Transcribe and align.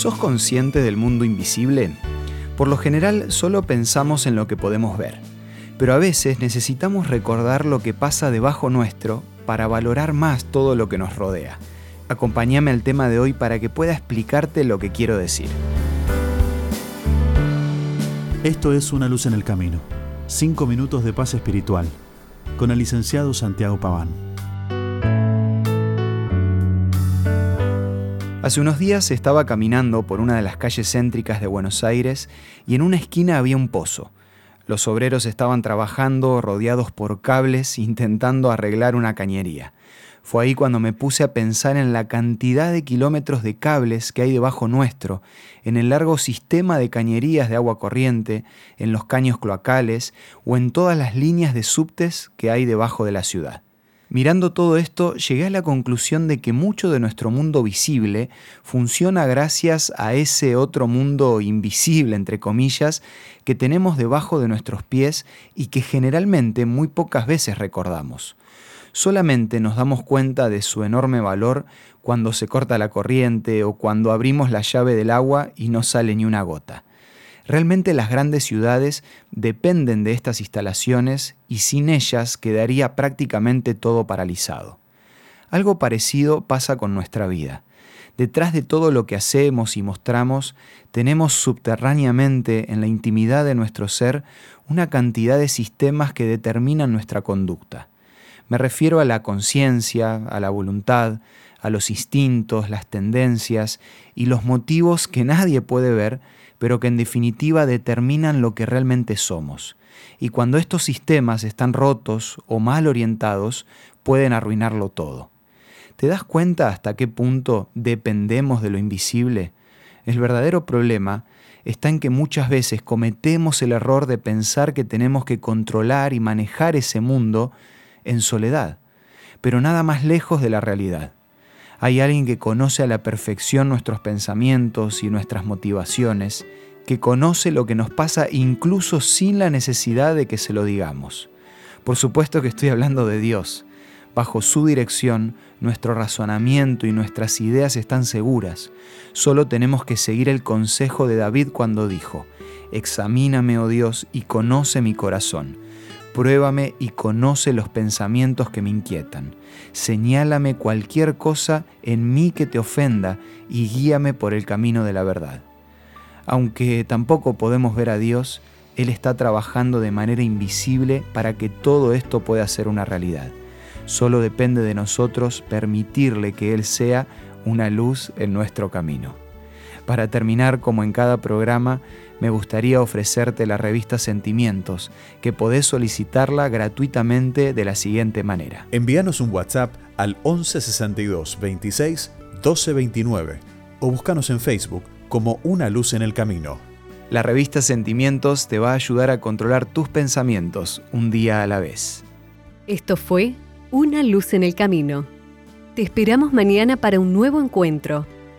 ¿Sos 0.00 0.14
consciente 0.14 0.80
del 0.80 0.96
mundo 0.96 1.26
invisible? 1.26 1.94
Por 2.56 2.68
lo 2.68 2.78
general 2.78 3.30
solo 3.30 3.60
pensamos 3.64 4.24
en 4.24 4.34
lo 4.34 4.46
que 4.46 4.56
podemos 4.56 4.96
ver, 4.96 5.20
pero 5.76 5.92
a 5.92 5.98
veces 5.98 6.40
necesitamos 6.40 7.08
recordar 7.08 7.66
lo 7.66 7.80
que 7.80 7.92
pasa 7.92 8.30
debajo 8.30 8.70
nuestro 8.70 9.22
para 9.44 9.66
valorar 9.66 10.14
más 10.14 10.46
todo 10.46 10.74
lo 10.74 10.88
que 10.88 10.96
nos 10.96 11.16
rodea. 11.16 11.58
Acompáñame 12.08 12.70
al 12.70 12.82
tema 12.82 13.10
de 13.10 13.18
hoy 13.18 13.34
para 13.34 13.58
que 13.58 13.68
pueda 13.68 13.92
explicarte 13.92 14.64
lo 14.64 14.78
que 14.78 14.90
quiero 14.90 15.18
decir. 15.18 15.50
Esto 18.42 18.72
es 18.72 18.94
Una 18.94 19.06
luz 19.06 19.26
en 19.26 19.34
el 19.34 19.44
camino. 19.44 19.80
Cinco 20.28 20.66
minutos 20.66 21.04
de 21.04 21.12
paz 21.12 21.34
espiritual. 21.34 21.86
Con 22.56 22.70
el 22.70 22.78
licenciado 22.78 23.34
Santiago 23.34 23.78
Paván. 23.78 24.29
Hace 28.42 28.62
unos 28.62 28.78
días 28.78 29.10
estaba 29.10 29.44
caminando 29.44 30.02
por 30.04 30.18
una 30.18 30.36
de 30.36 30.40
las 30.40 30.56
calles 30.56 30.90
céntricas 30.90 31.42
de 31.42 31.46
Buenos 31.46 31.84
Aires 31.84 32.30
y 32.66 32.74
en 32.74 32.80
una 32.80 32.96
esquina 32.96 33.36
había 33.36 33.54
un 33.54 33.68
pozo. 33.68 34.12
Los 34.66 34.88
obreros 34.88 35.26
estaban 35.26 35.60
trabajando 35.60 36.40
rodeados 36.40 36.90
por 36.90 37.20
cables 37.20 37.78
intentando 37.78 38.50
arreglar 38.50 38.96
una 38.96 39.14
cañería. 39.14 39.74
Fue 40.22 40.42
ahí 40.42 40.54
cuando 40.54 40.80
me 40.80 40.94
puse 40.94 41.22
a 41.22 41.34
pensar 41.34 41.76
en 41.76 41.92
la 41.92 42.08
cantidad 42.08 42.72
de 42.72 42.82
kilómetros 42.82 43.42
de 43.42 43.58
cables 43.58 44.10
que 44.10 44.22
hay 44.22 44.32
debajo 44.32 44.68
nuestro, 44.68 45.20
en 45.62 45.76
el 45.76 45.90
largo 45.90 46.16
sistema 46.16 46.78
de 46.78 46.88
cañerías 46.88 47.50
de 47.50 47.56
agua 47.56 47.78
corriente, 47.78 48.44
en 48.78 48.90
los 48.90 49.04
caños 49.04 49.38
cloacales 49.38 50.14
o 50.46 50.56
en 50.56 50.70
todas 50.70 50.96
las 50.96 51.14
líneas 51.14 51.52
de 51.52 51.62
subtes 51.62 52.30
que 52.38 52.50
hay 52.50 52.64
debajo 52.64 53.04
de 53.04 53.12
la 53.12 53.22
ciudad. 53.22 53.62
Mirando 54.12 54.52
todo 54.52 54.76
esto, 54.76 55.14
llegué 55.14 55.46
a 55.46 55.50
la 55.50 55.62
conclusión 55.62 56.26
de 56.26 56.40
que 56.40 56.52
mucho 56.52 56.90
de 56.90 56.98
nuestro 56.98 57.30
mundo 57.30 57.62
visible 57.62 58.28
funciona 58.64 59.24
gracias 59.24 59.92
a 59.96 60.14
ese 60.14 60.56
otro 60.56 60.88
mundo 60.88 61.40
invisible, 61.40 62.16
entre 62.16 62.40
comillas, 62.40 63.04
que 63.44 63.54
tenemos 63.54 63.96
debajo 63.96 64.40
de 64.40 64.48
nuestros 64.48 64.82
pies 64.82 65.26
y 65.54 65.68
que 65.68 65.80
generalmente 65.80 66.66
muy 66.66 66.88
pocas 66.88 67.28
veces 67.28 67.56
recordamos. 67.58 68.34
Solamente 68.90 69.60
nos 69.60 69.76
damos 69.76 70.02
cuenta 70.02 70.48
de 70.48 70.62
su 70.62 70.82
enorme 70.82 71.20
valor 71.20 71.64
cuando 72.02 72.32
se 72.32 72.48
corta 72.48 72.78
la 72.78 72.90
corriente 72.90 73.62
o 73.62 73.74
cuando 73.74 74.10
abrimos 74.10 74.50
la 74.50 74.62
llave 74.62 74.96
del 74.96 75.10
agua 75.10 75.52
y 75.54 75.68
no 75.68 75.84
sale 75.84 76.16
ni 76.16 76.24
una 76.24 76.42
gota. 76.42 76.82
Realmente 77.50 77.94
las 77.94 78.10
grandes 78.10 78.44
ciudades 78.44 79.02
dependen 79.32 80.04
de 80.04 80.12
estas 80.12 80.38
instalaciones 80.38 81.34
y 81.48 81.58
sin 81.58 81.88
ellas 81.88 82.36
quedaría 82.36 82.94
prácticamente 82.94 83.74
todo 83.74 84.06
paralizado. 84.06 84.78
Algo 85.50 85.76
parecido 85.80 86.42
pasa 86.42 86.76
con 86.76 86.94
nuestra 86.94 87.26
vida. 87.26 87.64
Detrás 88.16 88.52
de 88.52 88.62
todo 88.62 88.92
lo 88.92 89.04
que 89.04 89.16
hacemos 89.16 89.76
y 89.76 89.82
mostramos, 89.82 90.54
tenemos 90.92 91.32
subterráneamente 91.32 92.72
en 92.72 92.80
la 92.80 92.86
intimidad 92.86 93.44
de 93.44 93.56
nuestro 93.56 93.88
ser 93.88 94.22
una 94.68 94.88
cantidad 94.88 95.36
de 95.36 95.48
sistemas 95.48 96.12
que 96.12 96.26
determinan 96.26 96.92
nuestra 96.92 97.22
conducta. 97.22 97.88
Me 98.48 98.58
refiero 98.58 99.00
a 99.00 99.04
la 99.04 99.24
conciencia, 99.24 100.14
a 100.14 100.38
la 100.38 100.50
voluntad, 100.50 101.18
a 101.60 101.70
los 101.70 101.90
instintos, 101.90 102.70
las 102.70 102.86
tendencias 102.86 103.80
y 104.14 104.26
los 104.26 104.44
motivos 104.44 105.08
que 105.08 105.24
nadie 105.24 105.60
puede 105.60 105.92
ver, 105.92 106.20
pero 106.58 106.80
que 106.80 106.88
en 106.88 106.96
definitiva 106.96 107.66
determinan 107.66 108.40
lo 108.40 108.54
que 108.54 108.66
realmente 108.66 109.16
somos. 109.16 109.76
Y 110.18 110.28
cuando 110.28 110.58
estos 110.58 110.82
sistemas 110.82 111.44
están 111.44 111.72
rotos 111.72 112.38
o 112.46 112.58
mal 112.58 112.86
orientados, 112.86 113.66
pueden 114.02 114.32
arruinarlo 114.32 114.88
todo. 114.88 115.30
¿Te 115.96 116.06
das 116.06 116.24
cuenta 116.24 116.68
hasta 116.68 116.96
qué 116.96 117.08
punto 117.08 117.68
dependemos 117.74 118.62
de 118.62 118.70
lo 118.70 118.78
invisible? 118.78 119.52
El 120.06 120.18
verdadero 120.18 120.64
problema 120.64 121.24
está 121.64 121.88
en 121.88 122.00
que 122.00 122.10
muchas 122.10 122.48
veces 122.48 122.82
cometemos 122.82 123.60
el 123.62 123.72
error 123.72 124.06
de 124.06 124.18
pensar 124.18 124.72
que 124.72 124.84
tenemos 124.84 125.24
que 125.24 125.40
controlar 125.40 126.12
y 126.12 126.20
manejar 126.20 126.76
ese 126.76 127.00
mundo 127.00 127.52
en 128.04 128.20
soledad, 128.20 128.78
pero 129.40 129.60
nada 129.60 129.82
más 129.82 130.04
lejos 130.04 130.40
de 130.40 130.50
la 130.50 130.60
realidad. 130.60 131.12
Hay 131.82 132.00
alguien 132.00 132.26
que 132.26 132.36
conoce 132.36 132.82
a 132.82 132.86
la 132.86 133.02
perfección 133.02 133.70
nuestros 133.70 134.00
pensamientos 134.00 135.02
y 135.02 135.08
nuestras 135.08 135.46
motivaciones, 135.46 136.44
que 136.86 137.00
conoce 137.00 137.52
lo 137.52 137.64
que 137.64 137.74
nos 137.74 137.88
pasa 137.88 138.26
incluso 138.30 139.00
sin 139.00 139.38
la 139.38 139.48
necesidad 139.48 140.14
de 140.14 140.26
que 140.26 140.36
se 140.36 140.52
lo 140.52 140.64
digamos. 140.64 141.30
Por 141.82 141.96
supuesto 141.96 142.42
que 142.42 142.48
estoy 142.48 142.68
hablando 142.68 143.06
de 143.06 143.18
Dios. 143.18 143.64
Bajo 144.14 144.42
su 144.42 144.66
dirección, 144.66 145.36
nuestro 145.60 145.94
razonamiento 145.94 146.86
y 146.86 146.92
nuestras 146.92 147.40
ideas 147.40 147.76
están 147.76 148.04
seguras. 148.04 148.72
Solo 149.12 149.48
tenemos 149.48 149.86
que 149.86 149.96
seguir 149.96 150.28
el 150.28 150.42
consejo 150.42 151.06
de 151.06 151.16
David 151.16 151.48
cuando 151.48 151.88
dijo, 151.88 152.26
Examíname, 152.72 153.58
oh 153.58 153.68
Dios, 153.68 154.06
y 154.12 154.22
conoce 154.22 154.82
mi 154.82 154.94
corazón 154.94 155.56
Pruébame 156.14 156.74
y 156.78 156.88
conoce 156.88 157.52
los 157.52 157.68
pensamientos 157.68 158.50
que 158.50 158.62
me 158.62 158.70
inquietan. 158.70 159.36
Señálame 159.72 160.56
cualquier 160.56 161.16
cosa 161.16 161.64
en 161.82 162.12
mí 162.12 162.32
que 162.32 162.46
te 162.46 162.58
ofenda 162.58 163.18
y 163.48 163.68
guíame 163.68 164.12
por 164.12 164.34
el 164.34 164.44
camino 164.44 164.84
de 164.84 164.92
la 164.92 165.04
verdad. 165.04 165.42
Aunque 166.26 166.84
tampoco 166.84 167.34
podemos 167.34 167.76
ver 167.76 167.90
a 167.90 167.98
Dios, 167.98 168.42
Él 168.76 168.88
está 168.88 169.16
trabajando 169.16 169.80
de 169.80 169.92
manera 169.92 170.22
invisible 170.22 171.04
para 171.12 171.34
que 171.34 171.48
todo 171.48 171.92
esto 171.92 172.20
pueda 172.20 172.46
ser 172.48 172.66
una 172.66 172.84
realidad. 172.84 173.30
Solo 173.86 174.20
depende 174.20 174.62
de 174.62 174.74
nosotros 174.74 175.42
permitirle 175.48 176.32
que 176.32 176.54
Él 176.54 176.64
sea 176.64 177.06
una 177.44 177.70
luz 177.70 178.12
en 178.16 178.32
nuestro 178.32 178.70
camino. 178.70 179.29
Para 179.90 180.06
terminar, 180.06 180.60
como 180.60 180.84
en 180.84 180.92
cada 180.92 181.16
programa, 181.16 181.80
me 182.20 182.30
gustaría 182.30 182.80
ofrecerte 182.80 183.44
la 183.44 183.56
revista 183.56 183.98
Sentimientos, 183.98 184.92
que 185.20 185.32
podés 185.32 185.66
solicitarla 185.66 186.48
gratuitamente 186.48 187.52
de 187.52 187.64
la 187.64 187.74
siguiente 187.74 188.22
manera. 188.22 188.68
Envíanos 188.70 189.20
un 189.20 189.30
WhatsApp 189.30 189.74
al 189.96 190.10
1162 190.24 191.40
26 191.40 192.12
1229 192.34 193.40
o 193.80 193.90
búscanos 193.90 194.30
en 194.30 194.38
Facebook 194.38 194.84
como 195.08 195.40
Una 195.42 195.68
Luz 195.70 195.92
en 195.92 196.02
el 196.02 196.14
Camino. 196.14 196.60
La 197.10 197.24
revista 197.24 197.60
Sentimientos 197.60 198.46
te 198.46 198.60
va 198.60 198.70
a 198.70 198.74
ayudar 198.74 199.10
a 199.10 199.20
controlar 199.20 199.66
tus 199.66 199.88
pensamientos 199.88 200.82
un 200.92 201.10
día 201.10 201.42
a 201.42 201.48
la 201.48 201.58
vez. 201.58 202.04
Esto 202.68 202.96
fue 202.96 203.34
Una 203.72 204.04
Luz 204.04 204.34
en 204.34 204.44
el 204.44 204.54
Camino. 204.54 205.04
Te 205.74 205.82
esperamos 205.82 206.32
mañana 206.32 206.76
para 206.76 207.00
un 207.00 207.12
nuevo 207.12 207.40
encuentro 207.40 208.06